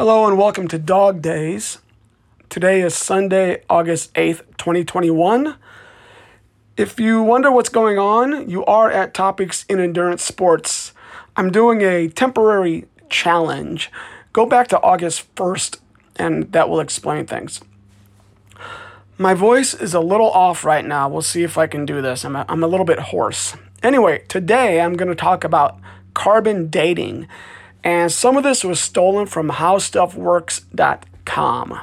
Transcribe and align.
Hello 0.00 0.26
and 0.26 0.38
welcome 0.38 0.66
to 0.68 0.78
Dog 0.78 1.20
Days. 1.20 1.76
Today 2.48 2.80
is 2.80 2.94
Sunday, 2.94 3.62
August 3.68 4.14
8th, 4.14 4.38
2021. 4.56 5.56
If 6.78 6.98
you 6.98 7.22
wonder 7.22 7.52
what's 7.52 7.68
going 7.68 7.98
on, 7.98 8.48
you 8.48 8.64
are 8.64 8.90
at 8.90 9.12
Topics 9.12 9.66
in 9.68 9.78
Endurance 9.78 10.24
Sports. 10.24 10.94
I'm 11.36 11.52
doing 11.52 11.82
a 11.82 12.08
temporary 12.08 12.86
challenge. 13.10 13.92
Go 14.32 14.46
back 14.46 14.68
to 14.68 14.80
August 14.80 15.34
1st, 15.34 15.80
and 16.16 16.50
that 16.52 16.70
will 16.70 16.80
explain 16.80 17.26
things. 17.26 17.60
My 19.18 19.34
voice 19.34 19.74
is 19.74 19.92
a 19.92 20.00
little 20.00 20.30
off 20.30 20.64
right 20.64 20.86
now. 20.86 21.10
We'll 21.10 21.20
see 21.20 21.42
if 21.42 21.58
I 21.58 21.66
can 21.66 21.84
do 21.84 22.00
this. 22.00 22.24
I'm 22.24 22.36
a, 22.36 22.46
I'm 22.48 22.64
a 22.64 22.68
little 22.68 22.86
bit 22.86 22.98
hoarse. 22.98 23.54
Anyway, 23.82 24.24
today 24.28 24.80
I'm 24.80 24.94
going 24.94 25.10
to 25.10 25.14
talk 25.14 25.44
about 25.44 25.78
carbon 26.14 26.68
dating. 26.68 27.28
And 27.82 28.12
some 28.12 28.36
of 28.36 28.42
this 28.42 28.62
was 28.64 28.80
stolen 28.80 29.26
from 29.26 29.50
howstuffworks.com. 29.50 31.80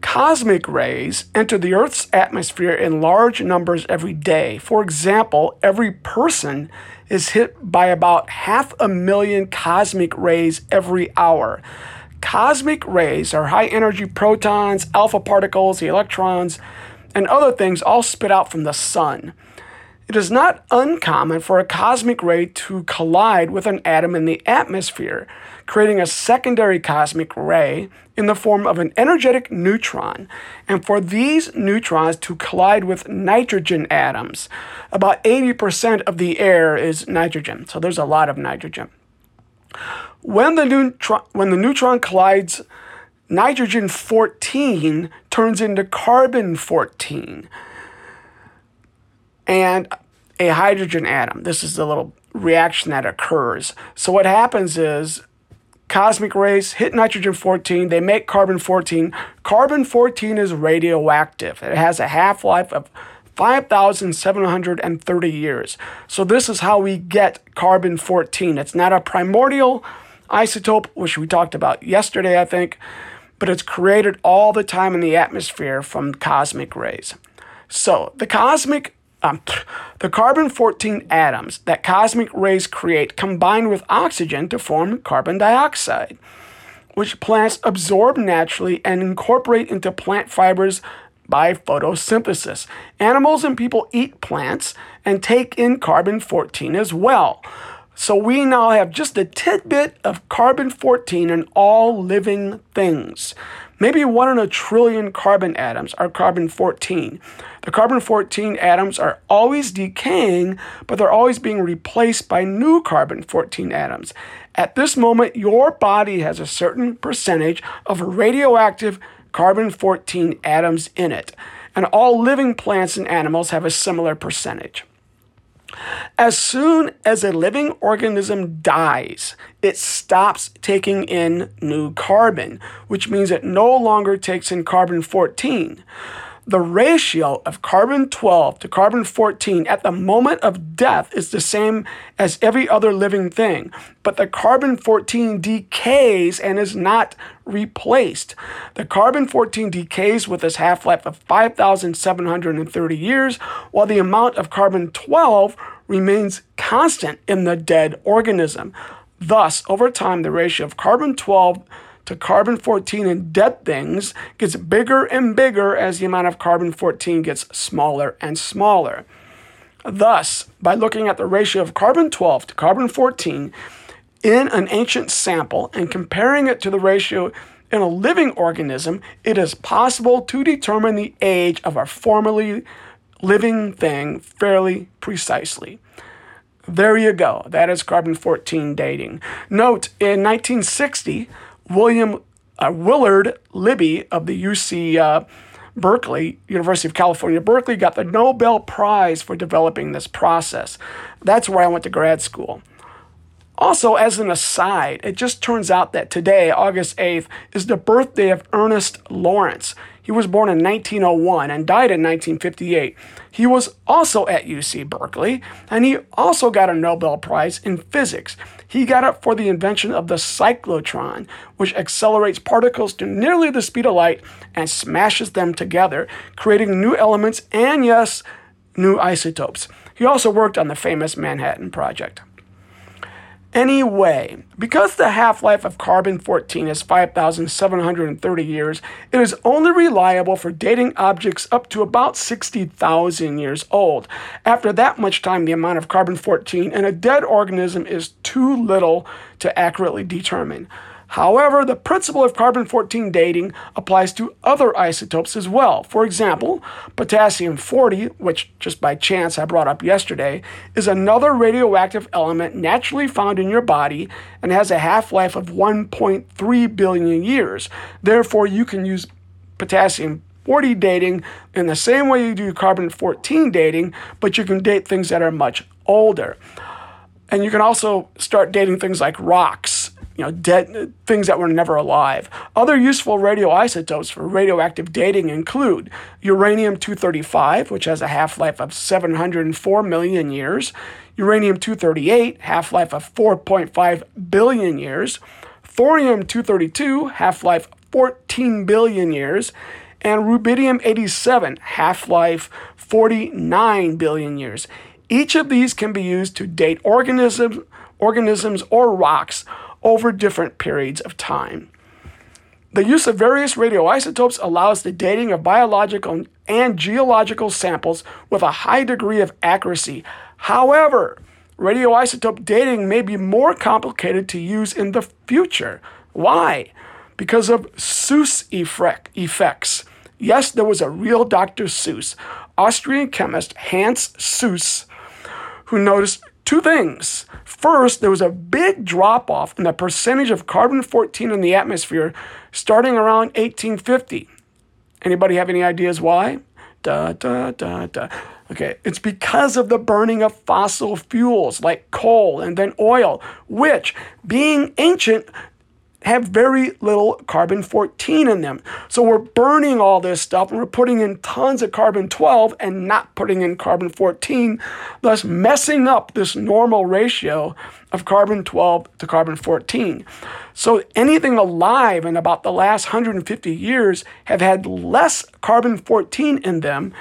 Cosmic 0.00 0.68
rays 0.68 1.24
enter 1.34 1.58
the 1.58 1.74
Earth's 1.74 2.08
atmosphere 2.12 2.72
in 2.72 3.00
large 3.00 3.40
numbers 3.40 3.86
every 3.88 4.12
day. 4.12 4.58
For 4.58 4.82
example, 4.82 5.58
every 5.62 5.92
person 5.92 6.70
is 7.08 7.30
hit 7.30 7.56
by 7.62 7.86
about 7.86 8.28
half 8.28 8.74
a 8.80 8.88
million 8.88 9.46
cosmic 9.46 10.16
rays 10.18 10.62
every 10.70 11.16
hour. 11.16 11.62
Cosmic 12.20 12.86
rays 12.86 13.32
are 13.32 13.46
high 13.46 13.66
energy 13.66 14.06
protons, 14.06 14.88
alpha 14.94 15.20
particles, 15.20 15.78
the 15.78 15.86
electrons, 15.86 16.58
and 17.14 17.26
other 17.28 17.52
things 17.52 17.80
all 17.80 18.02
spit 18.02 18.30
out 18.30 18.50
from 18.50 18.64
the 18.64 18.72
sun. 18.72 19.32
It 20.12 20.16
is 20.16 20.30
not 20.30 20.62
uncommon 20.70 21.40
for 21.40 21.58
a 21.58 21.64
cosmic 21.64 22.22
ray 22.22 22.44
to 22.44 22.82
collide 22.82 23.50
with 23.50 23.66
an 23.66 23.80
atom 23.82 24.14
in 24.14 24.26
the 24.26 24.46
atmosphere, 24.46 25.26
creating 25.64 26.02
a 26.02 26.06
secondary 26.06 26.78
cosmic 26.78 27.34
ray 27.34 27.88
in 28.14 28.26
the 28.26 28.34
form 28.34 28.66
of 28.66 28.78
an 28.78 28.92
energetic 28.98 29.50
neutron, 29.50 30.28
and 30.68 30.84
for 30.84 31.00
these 31.00 31.54
neutrons 31.54 32.16
to 32.16 32.36
collide 32.36 32.84
with 32.84 33.08
nitrogen 33.08 33.86
atoms. 33.90 34.50
About 34.92 35.24
80% 35.24 36.02
of 36.02 36.18
the 36.18 36.38
air 36.40 36.76
is 36.76 37.08
nitrogen, 37.08 37.66
so 37.66 37.80
there's 37.80 37.96
a 37.96 38.04
lot 38.04 38.28
of 38.28 38.36
nitrogen. 38.36 38.90
When 40.20 40.56
the 40.56 40.66
neutron, 40.66 41.22
when 41.32 41.48
the 41.48 41.56
neutron 41.56 42.00
collides, 42.00 42.60
nitrogen 43.30 43.88
14 43.88 45.08
turns 45.30 45.62
into 45.62 45.84
carbon 45.84 46.56
14 46.56 47.48
and 49.46 49.88
a 50.48 50.54
hydrogen 50.54 51.06
atom. 51.06 51.42
This 51.42 51.62
is 51.62 51.76
the 51.76 51.86
little 51.86 52.12
reaction 52.32 52.90
that 52.90 53.06
occurs. 53.06 53.74
So 53.94 54.12
what 54.12 54.26
happens 54.26 54.76
is 54.78 55.22
cosmic 55.88 56.34
rays 56.34 56.72
hit 56.74 56.94
nitrogen 56.94 57.34
14, 57.34 57.88
they 57.88 58.00
make 58.00 58.26
carbon 58.26 58.58
14. 58.58 59.14
Carbon 59.42 59.84
14 59.84 60.38
is 60.38 60.52
radioactive. 60.52 61.62
It 61.62 61.76
has 61.76 62.00
a 62.00 62.08
half-life 62.08 62.72
of 62.72 62.88
5,730 63.36 65.30
years. 65.30 65.78
So 66.06 66.24
this 66.24 66.48
is 66.48 66.60
how 66.60 66.78
we 66.78 66.96
get 66.98 67.54
carbon 67.54 67.96
14. 67.96 68.58
It's 68.58 68.74
not 68.74 68.92
a 68.92 69.00
primordial 69.00 69.84
isotope, 70.30 70.86
which 70.94 71.18
we 71.18 71.26
talked 71.26 71.54
about 71.54 71.82
yesterday, 71.82 72.40
I 72.40 72.44
think, 72.44 72.78
but 73.38 73.48
it's 73.48 73.62
created 73.62 74.18
all 74.22 74.52
the 74.52 74.64
time 74.64 74.94
in 74.94 75.00
the 75.00 75.16
atmosphere 75.16 75.82
from 75.82 76.14
cosmic 76.14 76.76
rays. 76.76 77.14
So 77.68 78.12
the 78.16 78.26
cosmic 78.26 78.94
um, 79.22 79.40
the 80.00 80.10
carbon 80.10 80.50
14 80.50 81.06
atoms 81.10 81.58
that 81.58 81.82
cosmic 81.82 82.28
rays 82.32 82.66
create 82.66 83.16
combine 83.16 83.68
with 83.68 83.84
oxygen 83.88 84.48
to 84.48 84.58
form 84.58 85.00
carbon 85.02 85.38
dioxide, 85.38 86.18
which 86.94 87.20
plants 87.20 87.60
absorb 87.62 88.16
naturally 88.16 88.80
and 88.84 89.00
incorporate 89.02 89.68
into 89.68 89.92
plant 89.92 90.30
fibers 90.30 90.82
by 91.28 91.54
photosynthesis. 91.54 92.66
Animals 92.98 93.44
and 93.44 93.56
people 93.56 93.88
eat 93.92 94.20
plants 94.20 94.74
and 95.04 95.22
take 95.22 95.56
in 95.58 95.78
carbon 95.78 96.20
14 96.20 96.74
as 96.74 96.92
well. 96.92 97.42
So 97.94 98.16
we 98.16 98.44
now 98.44 98.70
have 98.70 98.90
just 98.90 99.16
a 99.18 99.24
tidbit 99.24 99.96
of 100.02 100.28
carbon 100.28 100.70
14 100.70 101.30
in 101.30 101.44
all 101.54 102.02
living 102.02 102.60
things. 102.74 103.34
Maybe 103.82 104.04
one 104.04 104.28
in 104.28 104.38
a 104.38 104.46
trillion 104.46 105.10
carbon 105.10 105.56
atoms 105.56 105.92
are 105.94 106.08
carbon 106.08 106.48
14. 106.48 107.18
The 107.62 107.70
carbon 107.72 107.98
14 107.98 108.54
atoms 108.58 109.00
are 109.00 109.18
always 109.28 109.72
decaying, 109.72 110.60
but 110.86 110.98
they're 110.98 111.10
always 111.10 111.40
being 111.40 111.60
replaced 111.60 112.28
by 112.28 112.44
new 112.44 112.80
carbon 112.82 113.24
14 113.24 113.72
atoms. 113.72 114.14
At 114.54 114.76
this 114.76 114.96
moment, 114.96 115.34
your 115.34 115.72
body 115.72 116.20
has 116.20 116.38
a 116.38 116.46
certain 116.46 116.94
percentage 116.94 117.60
of 117.84 118.00
radioactive 118.00 119.00
carbon 119.32 119.68
14 119.68 120.38
atoms 120.44 120.88
in 120.94 121.10
it, 121.10 121.34
and 121.74 121.86
all 121.86 122.22
living 122.22 122.54
plants 122.54 122.96
and 122.96 123.08
animals 123.08 123.50
have 123.50 123.64
a 123.64 123.70
similar 123.72 124.14
percentage. 124.14 124.84
As 126.18 126.36
soon 126.36 126.90
as 127.04 127.24
a 127.24 127.32
living 127.32 127.72
organism 127.80 128.60
dies, 128.60 129.36
it 129.62 129.76
stops 129.76 130.50
taking 130.60 131.04
in 131.04 131.50
new 131.60 131.92
carbon, 131.94 132.60
which 132.88 133.08
means 133.08 133.30
it 133.30 133.44
no 133.44 133.74
longer 133.76 134.16
takes 134.16 134.52
in 134.52 134.64
carbon 134.64 135.02
14. 135.02 135.82
The 136.44 136.60
ratio 136.60 137.40
of 137.46 137.62
carbon 137.62 138.08
12 138.08 138.58
to 138.60 138.68
carbon 138.68 139.04
14 139.04 139.64
at 139.68 139.84
the 139.84 139.92
moment 139.92 140.40
of 140.40 140.74
death 140.74 141.14
is 141.14 141.30
the 141.30 141.40
same 141.40 141.86
as 142.18 142.36
every 142.42 142.68
other 142.68 142.92
living 142.92 143.30
thing, 143.30 143.70
but 144.02 144.16
the 144.16 144.26
carbon 144.26 144.76
14 144.76 145.40
decays 145.40 146.40
and 146.40 146.58
is 146.58 146.74
not 146.74 147.14
replaced. 147.44 148.34
The 148.74 148.84
carbon 148.84 149.28
14 149.28 149.70
decays 149.70 150.26
with 150.26 150.42
its 150.42 150.56
half 150.56 150.84
life 150.84 151.06
of 151.06 151.16
5,730 151.16 152.96
years, 152.96 153.36
while 153.70 153.86
the 153.86 154.00
amount 154.00 154.36
of 154.36 154.50
carbon 154.50 154.90
12 154.90 155.56
remains 155.86 156.42
constant 156.56 157.20
in 157.28 157.44
the 157.44 157.54
dead 157.54 158.00
organism. 158.02 158.72
Thus, 159.20 159.62
over 159.68 159.92
time, 159.92 160.22
the 160.22 160.32
ratio 160.32 160.66
of 160.66 160.76
carbon 160.76 161.14
12 161.14 161.62
to 162.06 162.16
carbon 162.16 162.56
14 162.56 163.06
in 163.06 163.32
dead 163.32 163.64
things 163.64 164.14
gets 164.38 164.56
bigger 164.56 165.04
and 165.04 165.36
bigger 165.36 165.76
as 165.76 165.98
the 165.98 166.06
amount 166.06 166.26
of 166.26 166.38
carbon 166.38 166.72
14 166.72 167.22
gets 167.22 167.42
smaller 167.56 168.16
and 168.20 168.38
smaller. 168.38 169.04
Thus, 169.84 170.48
by 170.60 170.74
looking 170.74 171.08
at 171.08 171.16
the 171.16 171.26
ratio 171.26 171.62
of 171.62 171.74
carbon 171.74 172.10
12 172.10 172.48
to 172.48 172.54
carbon 172.54 172.88
14 172.88 173.52
in 174.22 174.48
an 174.48 174.68
ancient 174.70 175.10
sample 175.10 175.70
and 175.74 175.90
comparing 175.90 176.46
it 176.46 176.60
to 176.60 176.70
the 176.70 176.78
ratio 176.78 177.32
in 177.70 177.80
a 177.80 177.88
living 177.88 178.30
organism, 178.32 179.00
it 179.24 179.38
is 179.38 179.54
possible 179.54 180.20
to 180.22 180.44
determine 180.44 180.94
the 180.94 181.14
age 181.20 181.60
of 181.64 181.76
a 181.76 181.86
formerly 181.86 182.64
living 183.22 183.72
thing 183.72 184.20
fairly 184.20 184.88
precisely. 185.00 185.80
There 186.68 186.96
you 186.96 187.12
go. 187.12 187.44
That 187.48 187.70
is 187.70 187.82
carbon 187.82 188.14
14 188.14 188.74
dating. 188.74 189.20
Note 189.50 189.88
in 189.98 190.22
1960, 190.22 191.28
William 191.68 192.22
uh, 192.58 192.70
Willard 192.72 193.38
Libby 193.52 194.06
of 194.10 194.26
the 194.26 194.42
UC 194.42 194.96
uh, 194.96 195.24
Berkeley, 195.76 196.38
University 196.48 196.88
of 196.88 196.94
California, 196.94 197.40
Berkeley, 197.40 197.76
got 197.76 197.94
the 197.94 198.04
Nobel 198.04 198.60
Prize 198.60 199.22
for 199.22 199.36
developing 199.36 199.92
this 199.92 200.06
process. 200.06 200.76
That's 201.22 201.48
where 201.48 201.64
I 201.64 201.68
went 201.68 201.84
to 201.84 201.90
grad 201.90 202.20
school. 202.20 202.62
Also, 203.58 203.94
as 203.94 204.18
an 204.18 204.30
aside, 204.30 205.00
it 205.04 205.16
just 205.16 205.42
turns 205.42 205.70
out 205.70 205.92
that 205.92 206.10
today, 206.10 206.50
August 206.50 206.96
8th, 206.96 207.26
is 207.52 207.66
the 207.66 207.76
birthday 207.76 208.30
of 208.30 208.42
Ernest 208.52 208.98
Lawrence. 209.10 209.74
He 210.02 210.10
was 210.10 210.26
born 210.26 210.48
in 210.48 210.64
1901 210.64 211.50
and 211.50 211.66
died 211.66 211.92
in 211.92 212.02
1958. 212.02 212.96
He 213.30 213.46
was 213.46 213.76
also 213.86 214.26
at 214.26 214.46
UC 214.46 214.88
Berkeley, 214.88 215.42
and 215.70 215.84
he 215.84 215.98
also 216.14 216.50
got 216.50 216.70
a 216.70 216.74
Nobel 216.74 217.18
Prize 217.18 217.60
in 217.62 217.76
physics. 217.76 218.36
He 218.66 218.84
got 218.84 219.04
it 219.04 219.22
for 219.22 219.34
the 219.34 219.48
invention 219.48 219.92
of 219.92 220.08
the 220.08 220.16
cyclotron, 220.16 221.28
which 221.56 221.74
accelerates 221.74 222.38
particles 222.38 222.94
to 222.94 223.06
nearly 223.06 223.50
the 223.50 223.62
speed 223.62 223.86
of 223.86 223.94
light 223.94 224.22
and 224.54 224.68
smashes 224.68 225.32
them 225.32 225.54
together, 225.54 226.08
creating 226.36 226.80
new 226.80 226.96
elements 226.96 227.42
and, 227.52 227.84
yes, 227.84 228.24
new 228.76 228.98
isotopes. 228.98 229.68
He 229.94 230.04
also 230.04 230.30
worked 230.30 230.58
on 230.58 230.68
the 230.68 230.74
famous 230.74 231.16
Manhattan 231.16 231.70
Project. 231.70 232.22
Anyway, 233.54 234.42
because 234.58 234.96
the 234.96 235.10
half 235.10 235.42
life 235.42 235.62
of 235.66 235.76
carbon 235.76 236.18
14 236.18 236.68
is 236.68 236.80
5,730 236.80 238.44
years, 238.44 238.80
it 239.12 239.20
is 239.20 239.34
only 239.44 239.70
reliable 239.70 240.36
for 240.36 240.50
dating 240.50 240.94
objects 240.96 241.46
up 241.52 241.68
to 241.68 241.82
about 241.82 242.16
60,000 242.16 243.38
years 243.38 243.66
old. 243.70 244.08
After 244.46 244.72
that 244.72 244.98
much 244.98 245.20
time, 245.20 245.44
the 245.44 245.52
amount 245.52 245.76
of 245.76 245.88
carbon 245.88 246.16
14 246.16 246.72
in 246.72 246.84
a 246.86 246.92
dead 246.92 247.24
organism 247.24 247.86
is 247.86 248.14
too 248.22 248.56
little 248.56 249.06
to 249.40 249.58
accurately 249.58 250.04
determine. 250.04 250.66
However, 251.12 251.62
the 251.62 251.76
principle 251.76 252.24
of 252.24 252.32
carbon 252.32 252.64
14 252.64 253.12
dating 253.12 253.52
applies 253.76 254.14
to 254.14 254.34
other 254.42 254.74
isotopes 254.78 255.36
as 255.36 255.46
well. 255.46 255.82
For 255.82 256.06
example, 256.06 256.62
potassium 256.96 257.58
40, 257.58 258.06
which 258.16 258.50
just 258.58 258.80
by 258.80 258.94
chance 258.94 259.38
I 259.38 259.44
brought 259.44 259.68
up 259.68 259.82
yesterday, 259.82 260.40
is 260.74 260.88
another 260.88 261.34
radioactive 261.34 262.08
element 262.14 262.54
naturally 262.54 263.06
found 263.06 263.38
in 263.38 263.50
your 263.50 263.60
body 263.60 264.08
and 264.40 264.52
has 264.52 264.70
a 264.70 264.78
half 264.78 265.12
life 265.12 265.36
of 265.36 265.48
1.3 265.48 266.76
billion 266.76 267.22
years. 267.22 267.68
Therefore, 268.02 268.46
you 268.46 268.64
can 268.64 268.86
use 268.86 269.06
potassium 269.58 270.22
40 270.46 270.74
dating 270.76 271.22
in 271.52 271.66
the 271.66 271.76
same 271.76 272.08
way 272.08 272.26
you 272.26 272.34
do 272.34 272.54
carbon 272.54 272.88
14 272.88 273.50
dating, 273.50 273.92
but 274.18 274.38
you 274.38 274.44
can 274.44 274.62
date 274.62 274.88
things 274.88 275.10
that 275.10 275.20
are 275.20 275.30
much 275.30 275.68
older. 275.84 276.38
And 277.28 277.44
you 277.44 277.50
can 277.50 277.60
also 277.60 278.08
start 278.16 278.50
dating 278.50 278.78
things 278.78 278.98
like 278.98 279.20
rocks 279.20 279.81
you 280.16 280.24
know, 280.24 280.30
dead 280.30 280.92
things 281.06 281.26
that 281.26 281.38
were 281.38 281.48
never 281.48 281.74
alive. 281.74 282.28
Other 282.54 282.76
useful 282.76 283.18
radioisotopes 283.18 284.12
for 284.12 284.26
radioactive 284.26 284.92
dating 284.92 285.30
include 285.30 285.90
uranium 286.20 286.76
235, 286.76 287.70
which 287.70 287.86
has 287.86 288.02
a 288.02 288.08
half 288.08 288.38
life 288.38 288.60
of 288.60 288.72
704 288.72 289.82
million 289.82 290.30
years, 290.30 290.72
uranium 291.16 291.56
238, 291.58 292.40
half 292.42 292.72
life 292.72 292.92
of 292.92 293.14
4.5 293.14 294.02
billion 294.30 294.78
years, 294.78 295.18
thorium 295.62 296.24
232, 296.24 297.08
half 297.08 297.42
life 297.42 297.68
14 297.90 298.64
billion 298.64 299.12
years, 299.12 299.52
and 300.00 300.22
rubidium 300.22 300.80
87, 300.84 301.58
half 301.58 302.08
life 302.08 302.50
49 302.76 303.96
billion 303.96 304.38
years. 304.38 304.68
Each 305.08 305.34
of 305.34 305.48
these 305.48 305.74
can 305.74 305.92
be 305.92 306.02
used 306.02 306.36
to 306.36 306.46
date 306.46 306.80
organisms, 306.82 307.58
organisms 307.98 308.62
or 308.70 308.94
rocks 308.94 309.44
over 309.82 310.12
different 310.12 310.58
periods 310.58 311.00
of 311.00 311.16
time. 311.16 311.68
The 312.72 312.84
use 312.84 313.06
of 313.06 313.18
various 313.18 313.54
radioisotopes 313.54 314.38
allows 314.42 314.82
the 314.82 314.92
dating 314.92 315.30
of 315.30 315.42
biological 315.42 316.24
and 316.48 316.78
geological 316.78 317.50
samples 317.50 318.02
with 318.30 318.42
a 318.42 318.50
high 318.64 318.84
degree 318.84 319.20
of 319.20 319.34
accuracy. 319.42 320.04
However, 320.38 321.18
radioisotope 321.58 322.44
dating 322.44 322.88
may 322.88 323.02
be 323.02 323.18
more 323.18 323.54
complicated 323.54 324.26
to 324.30 324.38
use 324.38 324.72
in 324.72 324.92
the 324.92 325.02
future. 325.02 325.82
Why? 326.14 326.72
Because 327.18 327.50
of 327.50 327.68
Suess 327.76 328.44
effect, 328.50 329.10
effects. 329.14 329.84
Yes, 330.18 330.50
there 330.50 330.64
was 330.64 330.80
a 330.80 330.88
real 330.88 331.24
Dr. 331.24 331.64
Seuss, 331.64 332.14
Austrian 332.56 333.10
chemist 333.10 333.54
Hans 333.56 334.14
Suess, 334.18 334.86
who 335.66 335.78
noticed 335.78 336.22
two 336.44 336.60
things. 336.60 337.26
First, 337.44 338.00
there 338.00 338.10
was 338.10 338.20
a 338.20 338.28
big 338.28 338.84
drop 338.84 339.30
off 339.30 339.56
in 339.58 339.64
the 339.64 339.72
percentage 339.72 340.30
of 340.30 340.46
carbon 340.46 340.82
14 340.82 341.30
in 341.30 341.40
the 341.40 341.54
atmosphere 341.54 342.12
starting 342.50 342.94
around 342.94 343.28
1850. 343.36 344.28
Anybody 345.02 345.36
have 345.36 345.48
any 345.48 345.62
ideas 345.62 346.00
why? 346.00 346.40
Da, 346.82 347.12
da, 347.12 347.52
da, 347.52 347.86
da. 347.86 348.08
Okay, 348.50 348.74
it's 348.84 348.98
because 348.98 349.56
of 349.56 349.68
the 349.68 349.78
burning 349.78 350.22
of 350.22 350.34
fossil 350.42 350.96
fuels 350.96 351.62
like 351.62 351.90
coal 351.90 352.40
and 352.40 352.56
then 352.56 352.74
oil, 352.78 353.22
which, 353.48 353.94
being 354.26 354.74
ancient, 354.78 355.26
have 356.04 356.28
very 356.28 356.72
little 356.80 357.14
carbon 357.26 357.62
14 357.62 358.28
in 358.28 358.40
them. 358.40 358.62
So 358.88 359.02
we're 359.02 359.18
burning 359.18 359.80
all 359.80 360.00
this 360.00 360.20
stuff 360.20 360.50
and 360.50 360.58
we're 360.58 360.66
putting 360.66 361.00
in 361.00 361.18
tons 361.18 361.62
of 361.62 361.72
carbon 361.72 362.08
12 362.08 362.54
and 362.60 362.86
not 362.86 363.14
putting 363.14 363.42
in 363.42 363.56
carbon 363.56 363.88
14, 363.88 364.60
thus 365.00 365.24
messing 365.24 365.86
up 365.86 366.14
this 366.14 366.36
normal 366.36 366.86
ratio 366.86 367.54
of 367.92 368.04
carbon 368.04 368.44
12 368.44 368.98
to 368.98 369.06
carbon 369.06 369.36
14. 369.36 370.04
So 370.54 370.82
anything 370.94 371.38
alive 371.38 372.04
in 372.04 372.16
about 372.16 372.42
the 372.42 372.52
last 372.52 372.86
150 372.86 373.54
years 373.54 374.04
have 374.24 374.40
had 374.40 374.66
less 374.66 375.24
carbon 375.40 375.76
14 375.76 376.38
in 376.38 376.60
them 376.60 376.92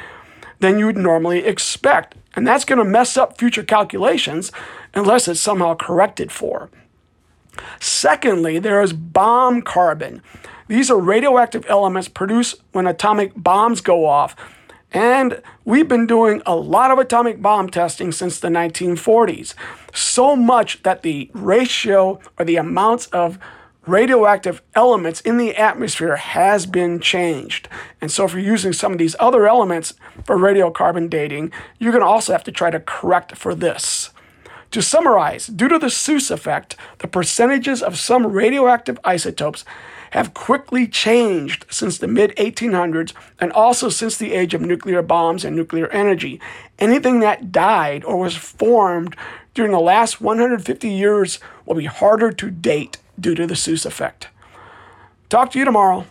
than 0.60 0.78
you 0.78 0.86
would 0.86 0.98
normally 0.98 1.46
expect. 1.46 2.16
And 2.36 2.48
that's 2.48 2.66
going 2.66 2.80
to 2.80 2.86
mess 2.86 3.18
up 3.18 3.38
future 3.38 3.64
calculations 3.64 4.52
unless 4.94 5.28
it's 5.28 5.40
somehow 5.40 5.76
corrected 5.76 6.32
for. 6.32 6.70
Secondly, 7.80 8.60
there 8.60 8.82
is 8.82 8.94
bomb 8.94 9.62
carbon. 9.62 10.22
These 10.68 10.90
are 10.90 11.00
radioactive 11.00 11.66
elements 11.68 12.08
produced 12.08 12.62
when 12.72 12.88
atomic 12.88 13.34
bombs 13.36 13.82
go 13.82 14.06
off. 14.06 14.36
And 14.94 15.42
we've 15.64 15.88
been 15.88 16.06
doing 16.06 16.42
a 16.46 16.56
lot 16.56 16.92
of 16.92 17.00
atomic 17.00 17.42
bomb 17.42 17.70
testing 17.70 18.12
since 18.12 18.40
the 18.40 18.50
1940s. 18.50 19.54
So 19.94 20.36
much 20.36 20.84
that 20.84 21.02
the 21.02 21.30
ratio 21.34 22.20
or 22.38 22.46
the 22.46 22.58
amounts 22.58 23.08
of 23.08 23.40
radioactive 23.88 24.62
elements 24.76 25.22
in 25.22 25.38
the 25.38 25.56
atmosphere 25.56 26.18
has 26.18 26.66
been 26.66 27.00
changed. 27.00 27.68
And 28.00 28.12
so, 28.12 28.26
if 28.26 28.34
you're 28.34 28.42
using 28.42 28.74
some 28.74 28.92
of 28.92 28.98
these 28.98 29.16
other 29.20 29.48
elements 29.48 29.94
for 30.26 30.38
radiocarbon 30.38 31.10
dating, 31.10 31.52
you're 31.80 31.92
going 31.92 32.04
to 32.04 32.08
also 32.08 32.34
have 32.34 32.44
to 32.46 32.52
try 32.52 32.70
to 32.70 32.80
correct 32.80 33.38
for 33.38 33.56
this. 33.56 34.12
To 34.72 34.82
summarize, 34.82 35.48
due 35.48 35.68
to 35.68 35.78
the 35.78 35.90
Suess 35.90 36.32
effect, 36.32 36.78
the 37.00 37.08
percentages 37.08 37.84
of 37.84 38.00
some 38.00 38.28
radioactive 38.28 38.98
isotopes 39.04 39.66
have 40.12 40.34
quickly 40.34 40.88
changed 40.88 41.66
since 41.70 41.98
the 41.98 42.08
mid 42.08 42.36
1800s 42.38 43.14
and 43.40 43.52
also 43.52 43.90
since 43.90 44.18
the 44.18 44.34
age 44.34 44.54
of 44.54 44.62
nuclear 44.62 45.02
bombs 45.02 45.44
and 45.44 45.56
nuclear 45.56 45.88
energy. 45.90 46.40
Anything 46.80 47.20
that 47.20 47.52
died 47.52 48.06
or 48.06 48.18
was 48.18 48.36
formed 48.36 49.16
during 49.54 49.72
the 49.74 49.80
last 49.80 50.22
150 50.22 50.90
years 50.90 51.40
will 51.66 51.76
be 51.76 51.86
harder 51.86 52.32
to 52.32 52.50
date 52.50 52.98
due 53.20 53.36
to 53.36 53.46
the 53.46 53.56
Suess 53.56 53.86
effect. 53.86 54.30
Talk 55.30 55.52
to 55.52 55.60
you 55.60 55.66
tomorrow. 55.66 56.06